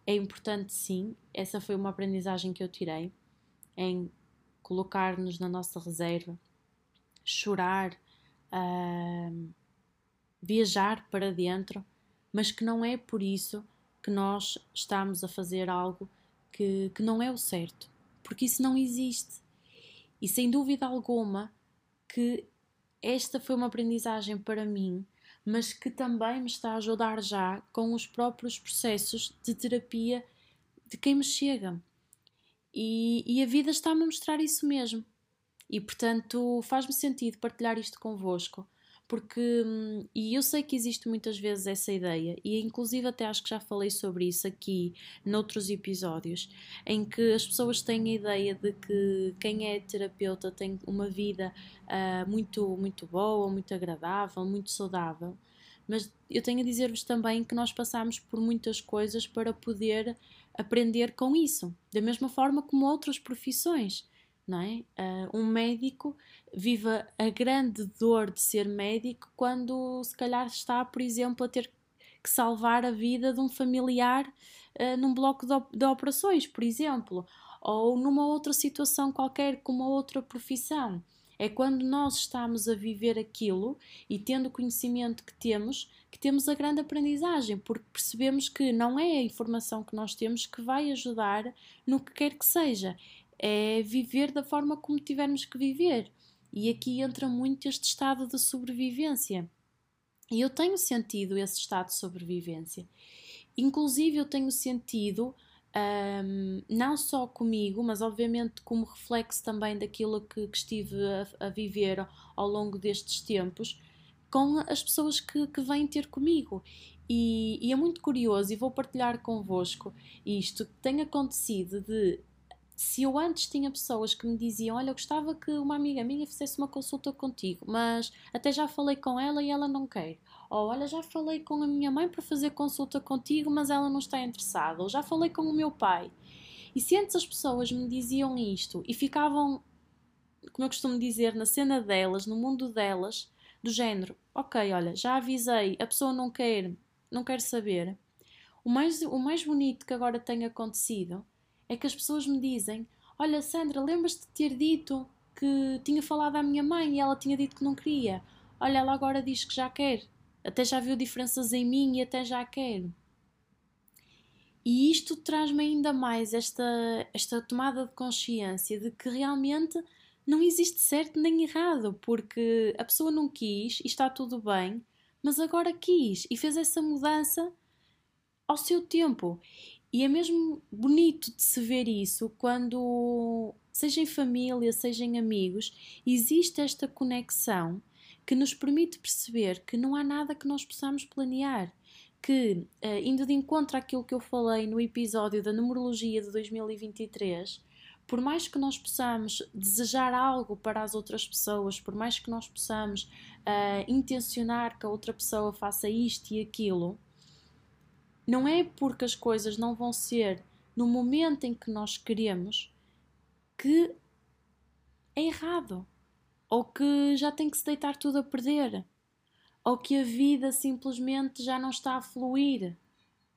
É 0.06 0.14
importante, 0.14 0.72
sim, 0.72 1.16
essa 1.32 1.60
foi 1.60 1.74
uma 1.74 1.90
aprendizagem 1.90 2.52
que 2.52 2.62
eu 2.62 2.68
tirei, 2.68 3.12
em 3.76 4.10
colocar-nos 4.62 5.38
na 5.38 5.48
nossa 5.48 5.80
reserva, 5.80 6.38
chorar, 7.24 7.92
uh, 8.52 9.48
viajar 10.40 11.08
para 11.10 11.32
dentro, 11.32 11.84
mas 12.32 12.50
que 12.50 12.64
não 12.64 12.84
é 12.84 12.96
por 12.96 13.22
isso 13.22 13.64
que 14.02 14.10
nós 14.10 14.58
estamos 14.74 15.22
a 15.22 15.28
fazer 15.28 15.70
algo 15.70 16.08
que, 16.50 16.90
que 16.94 17.02
não 17.02 17.22
é 17.22 17.30
o 17.30 17.38
certo, 17.38 17.88
porque 18.22 18.44
isso 18.44 18.62
não 18.62 18.76
existe. 18.76 19.40
E 20.20 20.28
sem 20.28 20.50
dúvida 20.50 20.86
alguma 20.86 21.52
que 22.08 22.44
esta 23.00 23.40
foi 23.40 23.56
uma 23.56 23.66
aprendizagem 23.66 24.36
para 24.36 24.64
mim, 24.64 25.04
mas 25.44 25.72
que 25.72 25.90
também 25.90 26.40
me 26.40 26.46
está 26.46 26.72
a 26.72 26.76
ajudar 26.76 27.22
já 27.22 27.60
com 27.72 27.94
os 27.94 28.06
próprios 28.06 28.58
processos 28.58 29.36
de 29.42 29.54
terapia 29.54 30.24
de 30.86 30.96
quem 30.96 31.14
me 31.14 31.24
chega. 31.24 31.80
E, 32.72 33.24
e 33.26 33.42
a 33.42 33.46
vida 33.46 33.70
está-me 33.70 34.02
a 34.02 34.06
mostrar 34.06 34.40
isso 34.40 34.66
mesmo. 34.66 35.04
E 35.68 35.80
portanto 35.80 36.60
faz-me 36.62 36.92
sentido 36.92 37.38
partilhar 37.38 37.78
isto 37.78 37.98
convosco, 37.98 38.68
porque 39.08 39.62
hum, 39.66 40.06
e 40.14 40.34
eu 40.34 40.42
sei 40.42 40.62
que 40.62 40.74
existe 40.74 41.08
muitas 41.08 41.38
vezes 41.38 41.66
essa 41.66 41.92
ideia 41.92 42.36
e 42.44 42.60
inclusive 42.60 43.06
até 43.06 43.26
acho 43.26 43.42
que 43.42 43.50
já 43.50 43.60
falei 43.60 43.90
sobre 43.90 44.26
isso 44.26 44.46
aqui 44.46 44.94
noutros 45.24 45.68
episódios 45.68 46.48
em 46.86 47.04
que 47.04 47.32
as 47.32 47.46
pessoas 47.46 47.82
têm 47.82 48.10
a 48.10 48.14
ideia 48.14 48.54
de 48.54 48.72
que 48.72 49.34
quem 49.38 49.68
é 49.68 49.80
terapeuta 49.80 50.50
tem 50.50 50.78
uma 50.86 51.08
vida 51.08 51.52
uh, 51.84 52.30
muito 52.30 52.76
muito 52.76 53.06
boa 53.06 53.50
muito 53.50 53.74
agradável 53.74 54.44
muito 54.44 54.70
saudável. 54.70 55.36
Mas 55.86 56.10
eu 56.30 56.40
tenho 56.40 56.60
a 56.60 56.64
dizer-vos 56.64 57.02
também 57.02 57.42
que 57.44 57.54
nós 57.54 57.72
passamos 57.72 58.18
por 58.18 58.40
muitas 58.40 58.80
coisas 58.80 59.26
para 59.26 59.52
poder 59.52 60.16
aprender 60.56 61.12
com 61.12 61.34
isso 61.34 61.74
da 61.92 62.00
mesma 62.00 62.28
forma 62.28 62.62
como 62.62 62.86
outras 62.86 63.18
profissões 63.18 64.06
não 64.52 64.60
é? 64.60 64.84
Uh, 64.98 65.38
um 65.38 65.46
médico 65.46 66.14
vive 66.54 66.88
a 67.18 67.30
grande 67.30 67.86
dor 67.98 68.30
de 68.30 68.40
ser 68.40 68.68
médico 68.68 69.32
quando 69.34 70.04
se 70.04 70.14
calhar 70.14 70.46
está, 70.46 70.84
por 70.84 71.00
exemplo, 71.00 71.46
a 71.46 71.48
ter 71.48 71.70
que 72.22 72.28
salvar 72.28 72.84
a 72.84 72.90
vida 72.90 73.32
de 73.32 73.40
um 73.40 73.48
familiar 73.48 74.26
uh, 74.78 74.96
num 74.98 75.14
bloco 75.14 75.46
de, 75.46 75.54
de, 75.76 75.86
operações, 75.86 76.46
por 76.46 76.62
exemplo, 76.62 77.26
ou 77.62 77.96
numa 77.96 78.26
outra 78.26 78.52
situação 78.52 79.10
qualquer 79.10 79.62
com 79.62 79.72
uma 79.72 79.88
outra 79.88 80.20
profissão. 80.20 81.02
É 81.38 81.48
quando 81.48 81.82
nós 81.82 82.18
estamos 82.18 82.68
a 82.68 82.74
viver 82.74 83.18
aquilo 83.18 83.76
e 84.08 84.16
tendo 84.18 84.46
o 84.46 84.50
conhecimento 84.50 85.24
que 85.24 85.34
temos, 85.34 85.90
que 86.10 86.18
temos 86.18 86.46
a 86.46 86.54
grande 86.54 86.82
aprendizagem, 86.82 87.58
porque 87.58 87.84
percebemos 87.92 88.48
que 88.48 88.70
não 88.70 88.96
é 88.96 89.18
a 89.18 89.22
informação 89.22 89.82
que 89.82 89.96
nós 89.96 90.14
temos 90.14 90.46
que 90.46 90.60
vai 90.62 90.92
ajudar 90.92 91.52
no 91.84 91.98
que 91.98 92.12
quer 92.12 92.38
que 92.38 92.44
seja 92.44 92.96
é 93.38 93.82
viver 93.82 94.30
da 94.30 94.42
forma 94.42 94.76
como 94.76 94.98
tivermos 94.98 95.44
que 95.44 95.58
viver. 95.58 96.10
E 96.52 96.68
aqui 96.68 97.00
entra 97.00 97.26
muito 97.26 97.66
este 97.66 97.84
estado 97.84 98.26
de 98.26 98.38
sobrevivência. 98.38 99.50
E 100.30 100.40
eu 100.40 100.50
tenho 100.50 100.78
sentido 100.78 101.36
esse 101.36 101.58
estado 101.58 101.86
de 101.86 101.94
sobrevivência. 101.94 102.88
Inclusive, 103.56 104.16
eu 104.16 104.24
tenho 104.24 104.50
sentido, 104.50 105.34
um, 106.24 106.62
não 106.68 106.96
só 106.96 107.26
comigo, 107.26 107.82
mas 107.82 108.00
obviamente 108.00 108.62
como 108.62 108.84
reflexo 108.84 109.42
também 109.42 109.78
daquilo 109.78 110.22
que, 110.22 110.46
que 110.48 110.56
estive 110.56 110.96
a, 111.06 111.46
a, 111.46 111.48
viver 111.50 112.06
ao 112.34 112.48
longo 112.48 112.78
destes 112.78 113.20
tempos, 113.20 113.80
com 114.30 114.58
as 114.60 114.82
pessoas 114.82 115.20
que, 115.20 115.46
que 115.48 115.60
vêm 115.60 115.86
ter 115.86 116.06
comigo. 116.06 116.62
E, 117.08 117.58
e 117.60 117.72
é 117.72 117.76
muito 117.76 118.00
curioso, 118.00 118.52
e 118.52 118.56
vou 118.56 118.70
partilhar 118.70 119.20
convosco 119.20 119.94
isto 120.24 120.64
que 120.64 120.74
tem 120.80 121.02
acontecido 121.02 121.80
de 121.82 122.20
se 122.82 123.04
eu 123.04 123.16
antes 123.16 123.46
tinha 123.46 123.70
pessoas 123.70 124.12
que 124.12 124.26
me 124.26 124.36
diziam: 124.36 124.76
Olha, 124.76 124.90
eu 124.90 124.94
gostava 124.94 125.36
que 125.36 125.52
uma 125.52 125.76
amiga 125.76 126.02
minha 126.02 126.26
fizesse 126.26 126.58
uma 126.58 126.66
consulta 126.66 127.12
contigo, 127.12 127.64
mas 127.66 128.12
até 128.34 128.50
já 128.50 128.66
falei 128.66 128.96
com 128.96 129.20
ela 129.20 129.40
e 129.40 129.50
ela 129.50 129.68
não 129.68 129.86
quer. 129.86 130.18
Ou 130.50 130.66
olha, 130.66 130.88
já 130.88 131.00
falei 131.00 131.40
com 131.40 131.62
a 131.62 131.66
minha 131.66 131.92
mãe 131.92 132.08
para 132.08 132.20
fazer 132.20 132.50
consulta 132.50 133.00
contigo, 133.00 133.48
mas 133.48 133.70
ela 133.70 133.88
não 133.88 134.00
está 134.00 134.20
interessada. 134.20 134.82
Ou 134.82 134.88
já 134.88 135.00
falei 135.00 135.30
com 135.30 135.42
o 135.42 135.52
meu 135.52 135.70
pai. 135.70 136.10
E 136.74 136.80
se 136.80 136.96
antes 136.96 137.14
as 137.14 137.24
pessoas 137.24 137.70
me 137.70 137.88
diziam 137.88 138.36
isto 138.36 138.82
e 138.86 138.92
ficavam, 138.92 139.62
como 140.52 140.66
eu 140.66 140.68
costumo 140.68 140.98
dizer, 140.98 141.36
na 141.36 141.46
cena 141.46 141.80
delas, 141.80 142.26
no 142.26 142.34
mundo 142.34 142.68
delas, 142.68 143.32
do 143.62 143.70
género: 143.70 144.16
Ok, 144.34 144.72
olha, 144.72 144.96
já 144.96 145.16
avisei, 145.16 145.76
a 145.80 145.86
pessoa 145.86 146.12
não 146.12 146.28
quer, 146.30 146.74
não 147.08 147.22
quer 147.22 147.40
saber. 147.40 147.96
O 148.64 148.68
mais, 148.68 149.02
o 149.02 149.18
mais 149.18 149.44
bonito 149.44 149.86
que 149.86 149.94
agora 149.94 150.18
tem 150.18 150.44
acontecido 150.44 151.24
é 151.72 151.76
que 151.76 151.86
as 151.86 151.94
pessoas 151.94 152.26
me 152.26 152.40
dizem: 152.40 152.86
Olha, 153.18 153.42
Sandra, 153.42 153.80
lembras-te 153.80 154.22
de 154.22 154.28
ter 154.28 154.56
dito 154.56 155.06
que 155.34 155.80
tinha 155.84 156.02
falado 156.02 156.36
à 156.36 156.42
minha 156.42 156.62
mãe 156.62 156.96
e 156.96 157.00
ela 157.00 157.16
tinha 157.16 157.36
dito 157.36 157.56
que 157.56 157.64
não 157.64 157.74
queria? 157.74 158.22
Olha, 158.60 158.78
ela 158.78 158.92
agora 158.92 159.22
diz 159.22 159.44
que 159.44 159.54
já 159.54 159.68
quer. 159.68 160.04
Até 160.44 160.64
já 160.64 160.80
viu 160.80 160.96
diferenças 160.96 161.52
em 161.52 161.64
mim 161.64 161.96
e 161.96 162.02
até 162.02 162.24
já 162.24 162.44
quer. 162.44 162.84
E 164.64 164.90
isto 164.90 165.16
traz-me 165.16 165.62
ainda 165.64 165.92
mais 165.92 166.32
esta, 166.32 166.62
esta 167.12 167.42
tomada 167.42 167.86
de 167.86 167.92
consciência 167.92 168.78
de 168.78 168.90
que 168.92 169.08
realmente 169.08 169.82
não 170.26 170.40
existe 170.40 170.80
certo 170.80 171.20
nem 171.20 171.42
errado, 171.42 171.98
porque 172.00 172.74
a 172.78 172.84
pessoa 172.84 173.10
não 173.10 173.28
quis 173.28 173.80
e 173.80 173.86
está 173.86 174.08
tudo 174.08 174.38
bem, 174.38 174.84
mas 175.22 175.40
agora 175.40 175.72
quis 175.72 176.26
e 176.30 176.36
fez 176.36 176.56
essa 176.56 176.80
mudança 176.80 177.52
ao 178.46 178.56
seu 178.56 178.82
tempo. 178.82 179.40
E 179.92 180.02
é 180.02 180.08
mesmo 180.08 180.62
bonito 180.72 181.34
de 181.36 181.42
se 181.42 181.60
ver 181.60 181.86
isso 181.86 182.30
quando, 182.38 183.54
seja 183.72 184.00
em 184.00 184.06
família, 184.06 184.72
seja 184.72 185.04
em 185.04 185.18
amigos, 185.18 186.00
existe 186.06 186.62
esta 186.62 186.88
conexão 186.88 187.82
que 188.24 188.34
nos 188.34 188.54
permite 188.54 188.98
perceber 188.98 189.62
que 189.66 189.76
não 189.76 189.94
há 189.94 190.02
nada 190.02 190.34
que 190.34 190.48
nós 190.48 190.64
possamos 190.64 191.04
planear. 191.04 191.72
Que, 192.22 192.64
uh, 192.84 192.98
indo 193.02 193.26
de 193.26 193.32
encontro 193.32 193.76
àquilo 193.76 194.04
que 194.04 194.14
eu 194.14 194.20
falei 194.20 194.66
no 194.66 194.80
episódio 194.80 195.42
da 195.42 195.52
numerologia 195.52 196.22
de 196.22 196.30
2023, 196.30 197.60
por 198.06 198.20
mais 198.20 198.46
que 198.46 198.58
nós 198.58 198.78
possamos 198.78 199.42
desejar 199.52 200.14
algo 200.14 200.56
para 200.56 200.82
as 200.82 200.94
outras 200.94 201.26
pessoas, 201.26 201.80
por 201.80 201.94
mais 201.94 202.18
que 202.18 202.30
nós 202.30 202.48
possamos 202.48 203.10
uh, 203.40 203.84
intencionar 203.88 204.78
que 204.78 204.86
a 204.86 204.88
outra 204.88 205.12
pessoa 205.12 205.52
faça 205.52 205.88
isto 205.88 206.32
e 206.32 206.40
aquilo, 206.40 206.98
não 208.26 208.46
é 208.46 208.64
porque 208.64 209.04
as 209.04 209.14
coisas 209.14 209.56
não 209.56 209.74
vão 209.74 209.92
ser 209.92 210.44
no 210.76 210.86
momento 210.86 211.44
em 211.44 211.54
que 211.54 211.70
nós 211.70 211.98
queremos 211.98 212.72
que 213.56 213.94
é 215.14 215.22
errado, 215.22 215.86
ou 216.48 216.64
que 216.64 217.16
já 217.16 217.30
tem 217.30 217.50
que 217.50 217.56
se 217.56 217.64
deitar 217.64 217.96
tudo 217.96 218.18
a 218.18 218.22
perder, 218.22 218.84
ou 219.64 219.78
que 219.78 219.96
a 219.96 220.04
vida 220.04 220.50
simplesmente 220.50 221.42
já 221.42 221.58
não 221.58 221.70
está 221.70 221.96
a 221.96 222.02
fluir. 222.02 222.76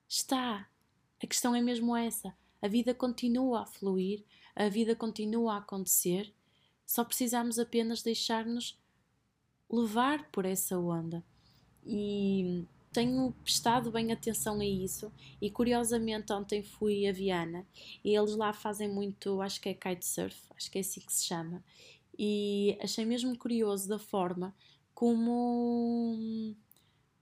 Está. 0.07 0.67
A 1.21 1.27
questão 1.27 1.55
é 1.55 1.61
mesmo 1.61 1.95
essa. 1.95 2.35
A 2.61 2.67
vida 2.67 2.93
continua 2.93 3.61
a 3.61 3.65
fluir, 3.65 4.23
a 4.55 4.69
vida 4.69 4.95
continua 4.95 5.55
a 5.55 5.57
acontecer, 5.57 6.33
só 6.85 7.03
precisamos 7.03 7.59
apenas 7.59 8.01
deixar-nos 8.01 8.79
levar 9.69 10.29
por 10.31 10.45
essa 10.45 10.77
onda. 10.77 11.23
E 11.85 12.65
tenho 12.95 13.33
prestado 13.43 13.91
bem 13.91 14.13
atenção 14.13 14.61
a 14.61 14.65
isso. 14.65 15.11
E 15.41 15.51
curiosamente 15.51 16.31
ontem 16.31 16.63
fui 16.63 17.05
a 17.05 17.11
Viana 17.11 17.67
e 18.03 18.15
eles 18.15 18.35
lá 18.35 18.53
fazem 18.53 18.87
muito, 18.87 19.41
acho 19.41 19.59
que 19.59 19.69
é 19.69 19.73
kitesurf, 19.73 20.35
acho 20.55 20.71
que 20.71 20.77
é 20.77 20.81
assim 20.81 21.01
que 21.01 21.13
se 21.13 21.25
chama, 21.25 21.63
e 22.17 22.77
achei 22.81 23.03
mesmo 23.03 23.37
curioso 23.37 23.89
da 23.89 23.99
forma 23.99 24.55
como, 24.93 26.55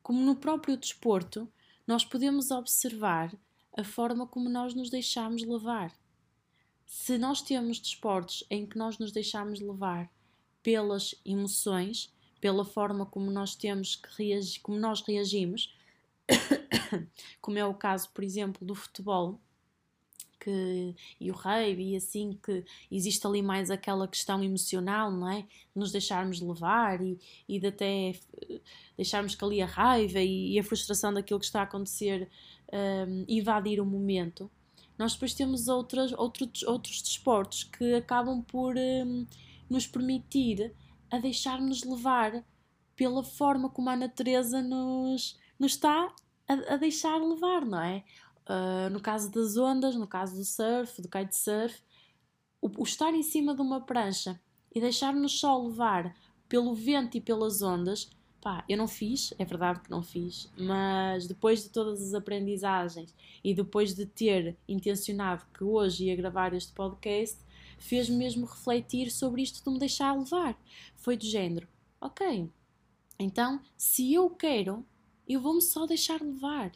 como 0.03 0.22
no 0.22 0.36
próprio 0.36 0.77
desporto 0.77 1.51
nós 1.88 2.06
podemos 2.06 2.51
observar 2.51 3.36
a 3.75 3.84
forma 3.84 4.27
como 4.27 4.48
nós 4.48 4.75
nos 4.75 4.92
deixamos 4.92 5.42
levar. 5.42 5.92
Se 6.86 7.18
nós 7.18 7.42
temos 7.42 7.80
desportos 7.80 8.44
em 8.48 8.68
que 8.68 8.77
nós 8.77 9.00
nos 9.00 9.12
deixamos 9.12 9.60
levar 9.60 10.08
pelas 10.62 11.15
emoções, 11.25 12.13
pela 12.44 12.66
forma 12.66 13.06
como 13.06 13.32
nós 13.32 13.56
temos 13.56 13.96
que 13.96 14.10
reagir, 14.22 14.60
como 14.62 14.78
nós 14.78 15.00
reagimos, 15.00 15.74
como 17.40 17.58
é 17.58 17.66
o 17.66 17.74
caso, 17.74 18.10
por 18.14 18.22
exemplo, 18.22 18.68
do 18.68 18.76
futebol, 18.76 19.40
que, 20.42 20.94
e 21.22 21.32
o 21.32 21.34
rugby, 21.34 21.94
e 21.94 21.96
assim 21.96 22.38
que 22.44 22.66
existe 22.92 23.26
ali 23.26 23.42
mais 23.42 23.72
aquela 23.72 24.10
questão 24.10 24.44
emocional, 24.44 25.10
não 25.10 25.30
é? 25.30 25.48
Nos 25.74 25.94
deixarmos 25.94 26.42
levar 26.42 27.02
e, 27.02 27.18
e 27.48 27.62
de 27.62 27.68
até 27.68 28.10
eh, 28.10 28.60
deixarmos 28.98 29.36
que 29.36 29.46
ali 29.46 29.62
a 29.62 29.66
raiva 29.66 30.20
e, 30.20 30.52
e 30.52 30.60
a 30.60 30.64
frustração 30.66 31.14
daquilo 31.14 31.40
que 31.40 31.46
está 31.46 31.62
a 31.62 31.64
acontecer 31.64 32.30
um, 33.08 33.24
invadir 33.26 33.80
o 33.80 33.86
momento 33.86 34.52
nós 34.98 35.14
depois 35.14 35.34
temos 35.34 35.68
outras, 35.68 36.12
outros, 36.14 36.64
outros 36.64 37.02
desportos 37.02 37.64
que 37.64 37.96
acabam 37.96 38.44
por 38.44 38.76
um, 38.78 39.26
nos 39.70 39.88
permitir 39.88 40.72
a 41.13 41.20
deixar-nos 41.20 41.84
levar 41.84 42.43
pela 42.96 43.24
forma 43.24 43.70
como 43.70 43.88
a 43.91 43.96
natureza 43.96 44.63
nos, 44.63 45.39
nos 45.60 45.74
está 45.74 46.12
a, 46.48 46.74
a 46.74 46.77
deixar 46.77 47.22
levar, 47.22 47.63
não 47.63 47.79
é? 47.79 48.03
Uh, 48.50 48.89
no 48.89 49.00
caso 49.00 49.32
das 49.32 49.55
ondas, 49.55 49.96
no 49.96 50.08
caso 50.08 50.36
do 50.36 50.43
surf, 50.43 51.00
do 51.03 51.08
kitesurf, 51.08 51.79
o, 52.60 52.82
o 52.82 52.84
estar 52.84 53.13
em 53.13 53.22
cima 53.22 53.53
de 53.53 53.62
uma 53.62 53.79
prancha 53.79 54.41
e 54.74 54.82
deixar-nos 54.82 55.39
só 55.39 55.55
levar 55.62 56.15
pelo 56.50 56.74
vento 56.74 57.15
e 57.15 57.22
pelas 57.22 57.62
ondas 57.62 58.10
Pá, 58.43 58.62
eu 58.67 58.77
não 58.77 58.89
fiz, 58.89 59.34
é 59.39 59.46
verdade 59.46 59.79
que 59.79 59.89
não 59.89 60.03
fiz, 60.03 60.51
mas 60.58 61.25
depois 61.25 61.63
de 61.63 61.70
todas 61.70 62.01
as 62.01 62.13
aprendizagens 62.13 63.15
e 63.41 63.53
depois 63.53 63.93
de 63.93 64.05
ter 64.05 64.58
intencionado 64.67 65.46
que 65.53 65.63
hoje 65.63 66.08
ia 66.08 66.15
gravar 66.17 66.53
este 66.53 66.74
podcast, 66.74 67.39
fez-me 67.84 68.16
mesmo 68.16 68.46
refletir 68.46 69.12
sobre 69.12 69.42
isto 69.42 69.63
de 69.63 69.70
me 69.70 69.78
deixar 69.78 70.18
levar. 70.18 70.58
Foi 70.96 71.18
do 71.18 71.25
género, 71.25 71.68
ok, 72.00 72.50
então 73.20 73.62
se 73.78 74.13
eu 74.13 74.30
quero, 74.30 74.86
eu 75.28 75.42
vou-me 75.42 75.62
só 75.62 75.86
deixar 75.86 76.22
levar. 76.22 76.72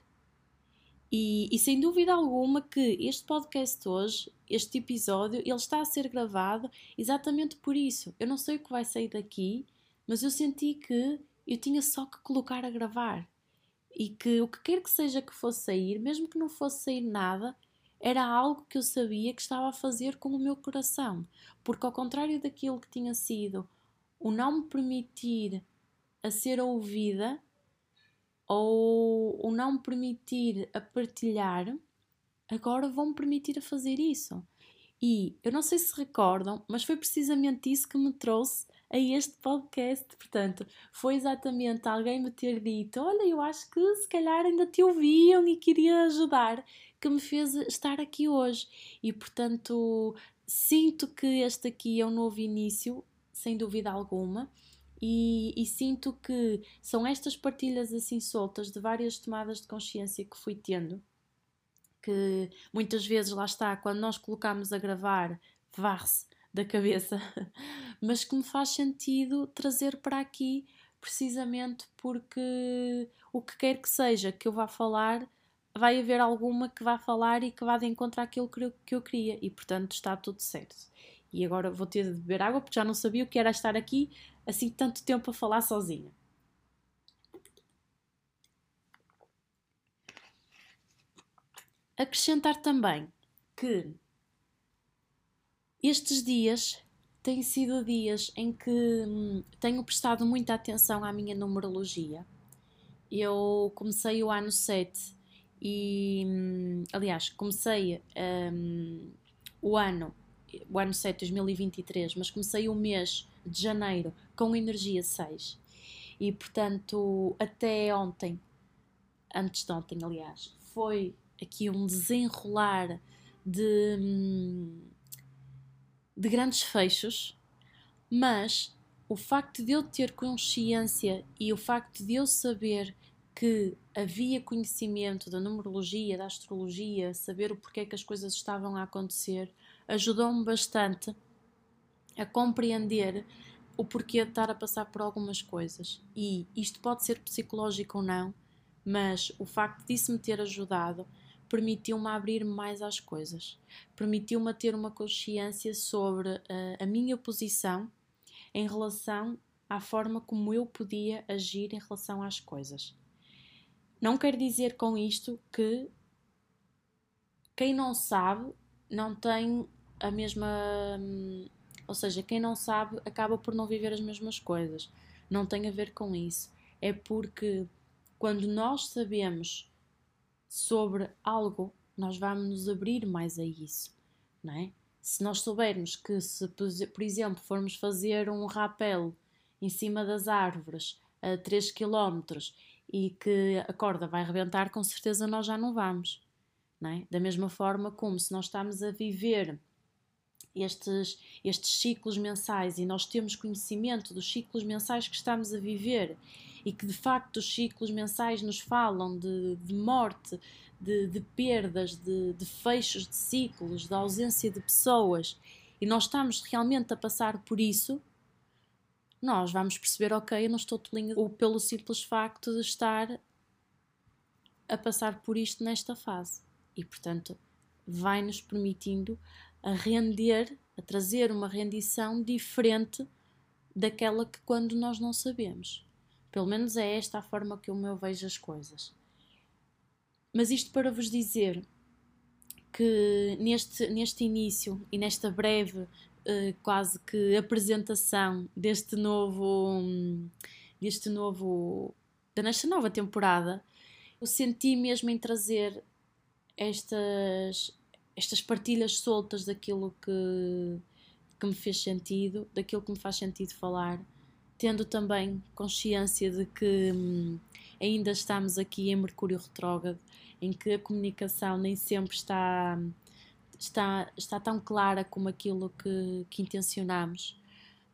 E, 1.09 1.47
e, 1.49 1.57
sem 1.57 1.79
dúvida 1.79 2.13
alguma 2.13 2.61
que 2.61 2.97
este 2.99 3.23
podcast 3.23 3.87
hoje, 3.87 4.31
este 4.49 4.79
episódio, 4.79 5.39
ele 5.39 5.55
está 5.55 5.79
a 5.79 5.85
ser 5.85 6.09
gravado 6.09 6.69
exatamente 6.97 7.55
por 7.55 7.77
isso. 7.77 8.13
Eu 8.19 8.27
não 8.27 8.37
sei 8.37 8.57
o 8.57 8.59
que 8.59 8.69
vai 8.69 8.83
sair 8.83 9.07
daqui, 9.07 9.65
mas 10.05 10.21
eu 10.21 10.29
senti 10.29 10.73
que 10.73 11.19
eu 11.47 11.57
tinha 11.57 11.81
só 11.81 12.05
que 12.05 12.17
colocar 12.19 12.65
a 12.65 12.69
gravar. 12.69 13.25
E 13.95 14.09
que 14.09 14.41
o 14.41 14.49
que 14.49 14.61
quer 14.61 14.81
que 14.81 14.89
seja 14.89 15.21
que 15.21 15.33
fosse 15.33 15.61
sair, 15.61 15.97
mesmo 15.97 16.27
que 16.27 16.37
não 16.37 16.49
fosse 16.49 16.83
sair 16.83 17.01
nada, 17.01 17.55
era 17.99 18.25
algo 18.25 18.65
que 18.69 18.77
eu 18.77 18.83
sabia 18.83 19.33
que 19.33 19.41
estava 19.41 19.69
a 19.69 19.73
fazer 19.73 20.17
com 20.17 20.29
o 20.29 20.39
meu 20.39 20.55
coração. 20.55 21.27
Porque, 21.63 21.85
ao 21.85 21.91
contrário 21.91 22.41
daquilo 22.41 22.79
que 22.79 22.89
tinha 22.89 23.13
sido 23.13 23.67
o 24.19 24.31
não 24.31 24.59
me 24.59 24.67
permitir 24.67 25.63
a 26.23 26.31
ser 26.31 26.59
ouvida 26.59 27.41
ou 28.47 29.45
o 29.45 29.51
não 29.51 29.73
me 29.73 29.79
permitir 29.79 30.69
a 30.73 30.79
partilhar, 30.79 31.75
agora 32.47 32.87
vão-me 32.87 33.13
permitir 33.13 33.59
a 33.59 33.61
fazer 33.61 33.99
isso. 33.99 34.45
E 35.01 35.37
eu 35.43 35.51
não 35.51 35.61
sei 35.61 35.77
se 35.77 35.95
recordam, 35.95 36.63
mas 36.67 36.83
foi 36.83 36.95
precisamente 36.95 37.71
isso 37.71 37.87
que 37.87 37.97
me 37.97 38.11
trouxe 38.13 38.65
a 38.89 38.97
este 38.97 39.35
podcast. 39.41 40.15
Portanto, 40.15 40.65
foi 40.91 41.15
exatamente 41.15 41.87
alguém 41.87 42.21
me 42.21 42.31
ter 42.31 42.59
dito: 42.59 42.99
Olha, 42.99 43.27
eu 43.27 43.39
acho 43.39 43.69
que 43.69 43.95
se 43.95 44.07
calhar 44.07 44.45
ainda 44.45 44.65
te 44.65 44.81
ouviam 44.81 45.47
e 45.47 45.55
queria 45.57 46.03
ajudar, 46.03 46.63
que 46.99 47.09
me 47.09 47.19
fez 47.19 47.55
estar 47.55 47.99
aqui 47.99 48.27
hoje. 48.27 48.67
E 49.01 49.11
portanto, 49.13 50.15
sinto 50.45 51.07
que 51.07 51.41
este 51.41 51.67
aqui 51.67 52.01
é 52.01 52.05
um 52.05 52.11
novo 52.11 52.39
início, 52.39 53.03
sem 53.31 53.57
dúvida 53.57 53.91
alguma. 53.91 54.51
E, 55.01 55.53
e, 55.55 55.65
sinto 55.65 56.13
que 56.13 56.63
são 56.81 57.05
estas 57.05 57.37
partilhas 57.37 57.93
assim 57.93 58.19
soltas 58.19 58.71
de 58.71 58.79
várias 58.79 59.19
tomadas 59.19 59.61
de 59.61 59.67
consciência 59.67 60.25
que 60.25 60.35
fui 60.35 60.55
tendo, 60.55 61.03
que 62.01 62.49
muitas 62.73 63.05
vezes 63.05 63.31
lá 63.31 63.45
está, 63.45 63.77
quando 63.77 63.99
nós 63.99 64.17
colocamos 64.17 64.73
a 64.73 64.79
gravar, 64.79 65.39
varre-se 65.75 66.25
da 66.51 66.65
cabeça, 66.65 67.21
mas 68.01 68.23
que 68.23 68.35
me 68.35 68.41
faz 68.41 68.69
sentido 68.69 69.45
trazer 69.45 69.97
para 69.97 70.19
aqui 70.19 70.65
precisamente 70.99 71.85
porque 71.95 73.09
o 73.31 73.41
que 73.41 73.55
quer 73.57 73.81
que 73.81 73.89
seja 73.89 74.31
que 74.31 74.47
eu 74.47 74.51
vá 74.51 74.67
falar, 74.67 75.27
vai 75.77 75.99
haver 75.99 76.19
alguma 76.19 76.69
que 76.69 76.83
vá 76.83 76.97
falar 76.97 77.43
e 77.43 77.51
que 77.51 77.63
vá 77.63 77.77
de 77.77 77.85
encontro 77.85 78.21
àquilo 78.21 78.47
que 78.49 78.63
eu, 78.63 78.73
que 78.85 78.95
eu 78.95 79.01
queria 79.01 79.37
e 79.41 79.49
portanto 79.49 79.93
está 79.93 80.15
tudo 80.15 80.39
certo. 80.41 80.75
E 81.31 81.45
agora 81.45 81.69
vou 81.71 81.87
ter 81.87 82.03
de 82.03 82.19
beber 82.19 82.41
água 82.41 82.61
porque 82.61 82.75
já 82.75 82.83
não 82.83 82.93
sabia 82.93 83.23
o 83.23 83.27
que 83.27 83.39
era 83.39 83.49
estar 83.49 83.75
aqui 83.75 84.09
assim 84.45 84.69
tanto 84.69 85.03
tempo 85.03 85.31
a 85.31 85.33
falar 85.33 85.61
sozinha. 85.61 86.11
Acrescentar 91.97 92.61
também 92.61 93.11
que 93.55 93.91
estes 95.81 96.23
dias 96.23 96.81
têm 97.23 97.41
sido 97.41 97.83
dias 97.83 98.31
em 98.35 98.53
que 98.53 98.69
hum, 98.69 99.43
tenho 99.59 99.83
prestado 99.83 100.25
muita 100.25 100.53
atenção 100.53 101.03
à 101.03 101.11
minha 101.11 101.35
numerologia. 101.35 102.25
Eu 103.11 103.71
comecei 103.75 104.23
o 104.23 104.29
ano 104.29 104.51
7 104.51 105.16
e, 105.61 106.25
aliás, 106.93 107.29
comecei 107.29 108.01
um, 108.53 109.11
o 109.61 109.77
ano, 109.77 110.13
o 110.69 110.79
ano 110.79 110.93
7 110.93 111.19
2023, 111.19 112.15
mas 112.15 112.29
comecei 112.29 112.69
o 112.69 112.75
mês 112.75 113.27
de 113.45 113.61
janeiro 113.61 114.13
com 114.35 114.55
energia 114.55 115.01
6. 115.01 115.59
E 116.19 116.31
portanto, 116.31 117.35
até 117.39 117.93
ontem, 117.95 118.39
antes 119.33 119.65
de 119.65 119.71
ontem, 119.71 119.99
aliás, 120.03 120.55
foi 120.73 121.15
aqui 121.41 121.69
um 121.69 121.85
desenrolar 121.85 122.99
de, 123.45 123.97
hum, 123.99 124.81
de 126.15 126.29
grandes 126.29 126.61
fechos, 126.63 127.37
mas 128.09 128.75
o 129.09 129.15
facto 129.15 129.63
de 129.63 129.71
eu 129.71 129.83
ter 129.83 130.11
consciência 130.13 131.23
e 131.39 131.53
o 131.53 131.57
facto 131.57 132.05
de 132.05 132.15
eu 132.15 132.27
saber 132.27 132.95
que 133.37 133.77
havia 133.95 134.41
conhecimento 134.41 135.29
da 135.29 135.39
numerologia, 135.39 136.17
da 136.17 136.25
astrologia, 136.25 137.13
saber 137.13 137.51
o 137.51 137.55
porquê 137.55 137.85
que 137.85 137.93
as 137.93 138.03
coisas 138.03 138.33
estavam 138.33 138.75
a 138.75 138.81
acontecer, 138.81 139.53
ajudou-me 139.87 140.43
bastante 140.43 141.15
a 142.17 142.25
compreender 142.25 143.23
o 143.77 143.85
porquê 143.85 144.23
de 144.23 144.31
estar 144.31 144.49
a 144.49 144.55
passar 144.55 144.85
por 144.85 145.03
algumas 145.03 145.39
coisas. 145.39 146.01
E 146.15 146.47
isto 146.55 146.79
pode 146.79 147.05
ser 147.05 147.19
psicológico 147.19 147.99
ou 147.99 148.03
não, 148.03 148.33
mas 148.83 149.31
o 149.37 149.45
facto 149.45 149.85
disso 149.85 150.11
me 150.11 150.17
ter 150.17 150.41
ajudado 150.41 151.05
permitiu-me 151.47 152.07
abrir-me 152.07 152.49
mais 152.49 152.81
às 152.81 152.99
coisas, 152.99 153.59
permitiu-me 153.95 154.51
ter 154.51 154.73
uma 154.73 154.89
consciência 154.89 155.75
sobre 155.75 156.29
uh, 156.29 156.41
a 156.79 156.87
minha 156.87 157.15
posição 157.15 157.87
em 158.51 158.67
relação 158.67 159.37
à 159.69 159.79
forma 159.79 160.19
como 160.19 160.55
eu 160.55 160.65
podia 160.65 161.23
agir 161.27 161.71
em 161.71 161.79
relação 161.79 162.23
às 162.23 162.39
coisas. 162.39 162.95
Não 163.99 164.17
quer 164.17 164.35
dizer 164.35 164.77
com 164.77 164.97
isto 164.97 165.39
que 165.51 165.89
quem 167.55 167.73
não 167.73 167.93
sabe 167.93 168.53
não 168.89 169.15
tem 169.15 169.67
a 169.99 170.11
mesma. 170.11 170.47
Ou 171.87 171.95
seja, 171.95 172.21
quem 172.21 172.39
não 172.39 172.55
sabe 172.55 172.99
acaba 173.05 173.37
por 173.37 173.53
não 173.53 173.65
viver 173.65 173.91
as 173.93 173.99
mesmas 173.99 174.39
coisas. 174.39 174.91
Não 175.29 175.45
tem 175.45 175.67
a 175.67 175.71
ver 175.71 175.93
com 175.93 176.15
isso. 176.15 176.51
É 176.81 176.93
porque 176.93 177.65
quando 178.19 178.47
nós 178.47 178.89
sabemos 178.89 179.71
sobre 180.47 181.09
algo, 181.23 181.73
nós 181.95 182.17
vamos 182.17 182.47
nos 182.47 182.69
abrir 182.69 183.05
mais 183.05 183.39
a 183.39 183.43
isso, 183.43 183.95
não 184.43 184.53
é? 184.53 184.71
Se 185.01 185.23
nós 185.23 185.41
soubermos 185.41 185.95
que, 185.95 186.19
se 186.21 186.47
por 186.47 187.01
exemplo, 187.01 187.41
formos 187.43 187.75
fazer 187.75 188.29
um 188.29 188.45
rapel 188.45 189.15
em 189.61 189.69
cima 189.69 190.05
das 190.05 190.27
árvores 190.27 190.99
a 191.21 191.37
3 191.37 191.71
km 191.71 192.21
e 192.91 193.11
que 193.11 193.63
a 193.67 193.73
corda 193.73 194.07
vai 194.07 194.23
rebentar, 194.23 194.69
com 194.71 194.83
certeza 194.83 195.27
nós 195.27 195.45
já 195.45 195.57
não 195.57 195.73
vamos. 195.73 196.21
Não 196.79 196.89
é? 196.91 197.03
Da 197.09 197.19
mesma 197.19 197.49
forma 197.49 197.91
como 197.91 198.19
se 198.19 198.31
nós 198.31 198.45
estamos 198.45 198.83
a 198.83 198.91
viver 198.91 199.59
estes, 200.55 201.19
estes 201.43 201.81
ciclos 201.81 202.17
mensais 202.17 202.77
e 202.77 202.85
nós 202.85 203.05
temos 203.05 203.35
conhecimento 203.35 204.13
dos 204.13 204.31
ciclos 204.31 204.63
mensais 204.63 205.07
que 205.07 205.15
estamos 205.15 205.53
a 205.53 205.59
viver 205.59 206.17
e 206.65 206.71
que 206.71 206.85
de 206.85 206.93
facto 206.93 207.37
os 207.37 207.53
ciclos 207.53 207.89
mensais 207.89 208.41
nos 208.41 208.59
falam 208.59 209.17
de, 209.17 209.55
de 209.57 209.73
morte, 209.73 210.39
de, 210.79 211.07
de 211.07 211.19
perdas, 211.19 211.95
de, 211.95 212.33
de 212.33 212.45
fechos 212.45 213.07
de 213.07 213.15
ciclos, 213.15 213.87
de 213.87 213.93
ausência 213.93 214.49
de 214.49 214.59
pessoas 214.59 215.37
e 215.79 215.85
nós 215.85 216.03
estamos 216.03 216.41
realmente 216.41 216.93
a 216.93 216.97
passar 216.97 217.37
por 217.43 217.59
isso, 217.59 218.01
nós 219.21 219.51
vamos 219.51 219.77
perceber, 219.77 220.13
ok, 220.13 220.45
eu 220.45 220.49
não 220.49 220.57
estou 220.57 220.77
tolinha 220.77 221.15
ou 221.17 221.29
pelo 221.29 221.59
simples 221.59 222.03
facto 222.03 222.53
de 222.53 222.61
estar 222.61 223.19
a 224.67 224.77
passar 224.77 225.21
por 225.21 225.37
isto 225.37 225.63
nesta 225.63 225.95
fase. 225.95 226.41
E 226.75 226.83
portanto, 226.83 227.37
vai 227.85 228.21
nos 228.21 228.41
permitindo 228.41 229.19
a 229.63 229.71
render, 229.71 230.57
a 230.77 230.81
trazer 230.81 231.31
uma 231.31 231.47
rendição 231.47 232.21
diferente 232.21 233.07
daquela 233.75 234.25
que 234.25 234.39
quando 234.41 234.75
nós 234.75 234.99
não 234.99 235.13
sabemos. 235.13 235.85
Pelo 236.31 236.45
menos 236.45 236.75
é 236.77 236.97
esta 236.97 237.19
a 237.19 237.21
forma 237.21 237.57
que 237.57 237.69
eu 237.69 237.75
vejo 237.95 238.25
as 238.25 238.37
coisas. 238.37 238.93
Mas 240.33 240.51
isto 240.51 240.71
para 240.71 240.91
vos 240.91 241.09
dizer 241.09 241.65
que 242.71 243.37
neste, 243.39 243.89
neste 243.89 244.23
início 244.23 244.85
e 244.91 244.97
nesta 244.97 245.31
breve 245.31 245.87
uh, 246.27 246.55
quase 246.61 246.99
que 246.99 247.35
apresentação 247.35 248.47
deste 248.55 248.95
novo 248.95 249.81
deste 250.79 251.09
novo 251.09 251.93
desta 252.35 252.67
nova 252.67 252.89
temporada 252.89 253.63
eu 254.19 254.27
senti 254.27 254.75
mesmo 254.75 255.09
em 255.09 255.17
trazer 255.17 255.83
estas 256.55 257.77
estas 258.17 258.41
partilhas 258.41 258.97
soltas 258.97 259.45
daquilo 259.45 259.95
que, 260.01 260.81
que 261.39 261.45
me 261.45 261.53
fez 261.53 261.83
sentido, 261.83 262.47
daquilo 262.51 262.81
que 262.81 262.91
me 262.91 262.97
faz 262.97 263.17
sentido 263.17 263.53
falar, 263.53 264.03
tendo 264.57 264.83
também 264.83 265.41
consciência 265.53 266.31
de 266.31 266.47
que 266.47 266.91
hum, 266.91 267.39
ainda 267.79 268.09
estamos 268.09 268.57
aqui 268.57 268.89
em 268.89 268.95
Mercúrio 268.95 269.37
retrógrado, 269.37 269.99
em 270.41 270.51
que 270.51 270.71
a 270.71 270.79
comunicação 270.79 271.59
nem 271.59 271.75
sempre 271.75 272.15
está 272.15 272.79
está, 273.59 274.11
está 274.15 274.39
tão 274.39 274.59
clara 274.59 275.03
como 275.03 275.29
aquilo 275.29 275.69
que, 275.69 276.25
que 276.29 276.41
intencionamos. 276.41 277.39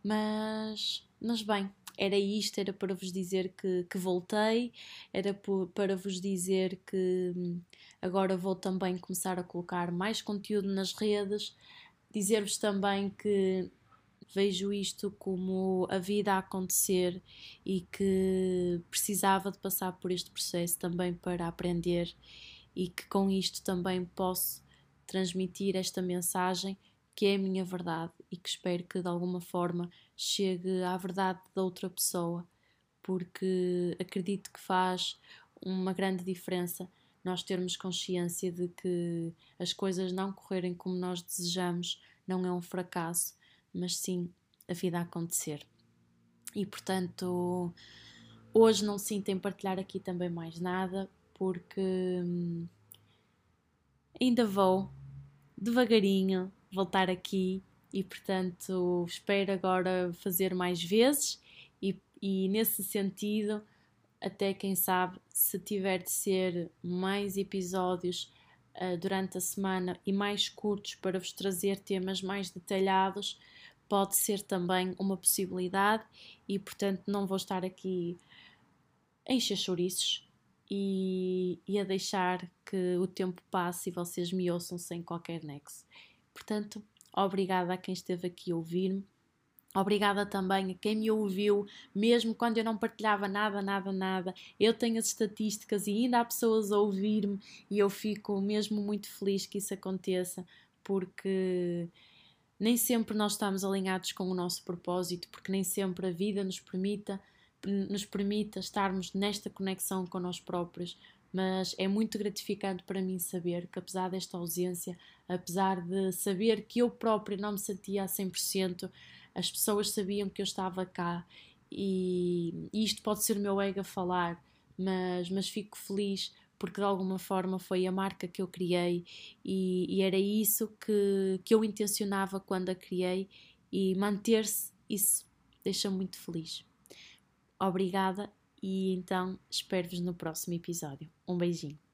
Mas, 0.04 1.08
mas 1.22 1.42
bem, 1.42 1.70
era 1.98 2.18
isto, 2.18 2.60
era 2.60 2.74
para 2.74 2.94
vos 2.94 3.12
dizer 3.12 3.54
que, 3.58 3.86
que 3.90 3.98
voltei, 3.98 4.74
era 5.14 5.34
para 5.74 5.96
vos 5.96 6.20
dizer 6.20 6.80
que 6.86 7.34
hum, 7.36 7.62
agora 8.02 8.36
vou 8.36 8.56
também 8.56 8.98
começar 8.98 9.40
a 9.40 9.44
colocar 9.44 9.92
mais 9.92 10.22
conteúdo 10.22 10.68
nas 10.68 10.94
redes, 10.94 11.56
dizer-vos 12.12 12.58
também 12.58 13.10
que 13.10 13.70
vejo 14.34 14.74
isto 14.74 15.12
como 15.20 15.88
a 15.90 16.00
vida 16.00 16.34
a 16.34 16.40
acontecer 16.40 17.22
e 17.66 17.82
que 17.92 18.82
precisava 18.90 19.52
de 19.52 19.60
passar 19.60 19.94
por 19.94 20.12
este 20.12 20.32
processo 20.32 20.78
também 20.80 21.14
para 21.14 21.48
aprender 21.48 22.14
e 22.76 22.88
que 22.88 23.08
com 23.08 23.30
isto 23.30 23.62
também 23.64 24.06
posso 24.06 24.63
transmitir 25.06 25.76
esta 25.76 26.02
mensagem 26.02 26.78
que 27.16 27.28
é 27.28 27.36
a 27.36 27.40
minha 27.40 27.64
verdade 27.64 28.12
e 28.32 28.38
que 28.38 28.50
espero 28.50 28.84
que 28.84 29.02
de 29.02 29.08
alguma 29.08 29.40
forma 29.40 29.90
chegue 30.16 30.82
à 30.84 30.98
verdade 30.98 31.40
da 31.54 31.64
outra 31.64 31.90
pessoa, 31.90 32.48
porque 33.04 33.96
acredito 34.00 34.52
que 34.52 34.60
faz 34.60 35.20
uma 35.62 35.94
grande 35.94 36.24
diferença 36.24 36.90
nós 37.24 37.42
termos 37.42 37.78
consciência 37.78 38.52
de 38.52 38.68
que 38.68 39.34
as 39.58 39.72
coisas 39.72 40.12
não 40.12 40.34
correrem 40.34 40.74
como 40.74 40.96
nós 40.96 41.22
desejamos 41.22 42.02
não 42.28 42.46
é 42.46 42.52
um 42.52 42.62
fracasso, 42.62 43.34
mas 43.74 43.98
sim 43.98 44.30
a 44.68 44.74
vida 44.74 45.00
a 45.00 45.02
acontecer. 45.02 45.66
E 46.54 46.66
portanto, 46.66 47.74
hoje 48.54 48.84
não 48.84 48.98
sinto 48.98 49.30
em 49.30 49.40
partilhar 49.40 49.80
aqui 49.80 50.00
também 50.00 50.30
mais 50.30 50.60
nada, 50.60 51.10
porque 51.34 51.82
hum, 51.82 52.68
ainda 54.24 54.46
vou 54.46 54.90
devagarinho 55.58 56.52
voltar 56.72 57.10
aqui 57.10 57.64
e, 57.92 58.04
portanto, 58.04 59.06
espero 59.08 59.52
agora 59.52 60.12
fazer 60.14 60.56
mais 60.56 60.84
vezes 60.84 61.40
e, 61.82 62.00
e 62.22 62.48
nesse 62.50 62.84
sentido, 62.84 63.62
até 64.20 64.54
quem 64.54 64.76
sabe, 64.76 65.20
se 65.30 65.60
tiver 65.60 66.02
de 66.02 66.12
ser 66.12 66.72
mais 66.82 67.38
episódios 67.38 68.32
uh, 68.76 68.98
durante 68.98 69.38
a 69.38 69.42
semana 69.42 70.00
e 70.06 70.12
mais 70.12 70.50
curtos 70.50 70.96
para 70.96 71.20
vos 71.20 71.34
trazer 71.34 71.78
temas 71.78 72.22
mais 72.22 72.50
detalhados, 72.50 73.40
pode 73.88 74.16
ser 74.16 74.42
também 74.42 74.96
uma 74.98 75.18
possibilidade 75.18 76.04
e, 76.48 76.58
portanto, 76.58 77.04
não 77.08 77.28
vou 77.28 77.38
estar 77.38 77.64
aqui 77.64 78.18
a 79.28 79.34
encher 79.34 79.58
e, 80.76 81.60
e 81.68 81.78
a 81.78 81.84
deixar 81.84 82.50
que 82.66 82.98
o 82.98 83.06
tempo 83.06 83.44
passe 83.52 83.90
e 83.90 83.94
vocês 83.94 84.34
me 84.34 84.50
ouçam 84.50 84.76
sem 84.76 85.04
qualquer 85.04 85.44
nexo. 85.44 85.86
Portanto, 86.34 86.84
obrigada 87.16 87.74
a 87.76 87.78
quem 87.78 87.94
esteve 87.94 88.26
aqui 88.26 88.52
a 88.52 88.56
ouvir-me. 88.56 89.06
Obrigada 89.76 90.26
também 90.26 90.72
a 90.72 90.74
quem 90.74 90.96
me 90.96 91.12
ouviu, 91.12 91.68
mesmo 91.94 92.34
quando 92.34 92.58
eu 92.58 92.64
não 92.64 92.76
partilhava 92.76 93.28
nada, 93.28 93.62
nada, 93.62 93.92
nada. 93.92 94.34
Eu 94.60 94.74
tenho 94.74 94.98
as 94.98 95.08
estatísticas 95.08 95.86
e 95.86 95.92
ainda 95.92 96.20
há 96.20 96.26
pessoas 96.26 96.72
a 96.72 96.80
ouvir-me 96.80 97.40
e 97.70 97.78
eu 97.78 97.90
fico 97.90 98.42
mesmo 98.42 98.82
muito 98.82 99.08
feliz 99.12 99.46
que 99.46 99.60
isso 99.60 99.76
aconteça, 99.76 100.44
porque 100.84 101.88
nem 102.60 102.78
sempre 102.78 103.16
nós 103.16 103.34
estamos 103.34 103.64
alinhados 103.64 104.12
com 104.12 104.24
o 104.24 104.34
nosso 104.34 104.64
propósito, 104.64 105.28
porque 105.30 105.52
nem 105.52 105.64
sempre 105.64 106.08
a 106.08 106.12
vida 106.12 106.44
nos 106.44 106.60
permita 106.60 107.22
nos 107.66 108.06
permita 108.06 108.60
estarmos 108.60 109.14
nesta 109.14 109.50
conexão 109.50 110.06
com 110.06 110.20
nós 110.20 110.40
próprios, 110.40 110.98
mas 111.32 111.76
é 111.78 111.88
muito 111.88 112.18
gratificante 112.18 112.84
para 112.84 113.02
mim 113.02 113.18
saber 113.18 113.68
que, 113.68 113.80
apesar 113.80 114.10
desta 114.10 114.38
ausência, 114.38 114.98
apesar 115.28 115.82
de 115.82 116.12
saber 116.12 116.66
que 116.68 116.80
eu 116.80 116.90
própria 116.90 117.38
não 117.38 117.54
me 117.54 117.60
sentia 117.60 118.04
a 118.04 118.08
100%, 118.08 118.90
as 119.34 119.50
pessoas 119.50 119.92
sabiam 119.92 120.30
que 120.30 120.42
eu 120.42 120.46
estava 120.46 120.86
cá 120.86 121.26
e, 121.72 122.70
e 122.72 122.84
isto 122.84 123.02
pode 123.02 123.24
ser 123.24 123.38
o 123.38 123.40
meu 123.40 123.60
ego 123.60 123.80
a 123.80 123.84
falar, 123.84 124.44
mas, 124.78 125.30
mas 125.30 125.50
fico 125.50 125.78
feliz 125.78 126.32
porque 126.60 126.80
de 126.80 126.86
alguma 126.86 127.20
forma 127.20 127.60
foi 127.60 127.86
a 127.86 127.92
marca 127.92 128.28
que 128.28 128.42
eu 128.42 128.48
criei 128.48 129.04
e, 129.44 129.86
e 129.90 130.02
era 130.02 130.18
isso 130.18 130.70
que, 130.80 131.42
que 131.44 131.54
eu 131.54 131.64
intencionava 131.64 132.40
quando 132.40 132.70
a 132.70 132.76
criei 132.76 133.28
e 133.72 133.96
manter-se, 133.96 134.72
isso 134.90 135.26
deixa-me 135.64 135.98
muito 135.98 136.18
feliz. 136.18 136.64
Obrigada 137.68 138.30
e 138.62 138.94
então 138.94 139.40
espero-vos 139.50 140.02
no 140.02 140.14
próximo 140.14 140.54
episódio. 140.56 141.10
Um 141.28 141.38
beijinho. 141.38 141.80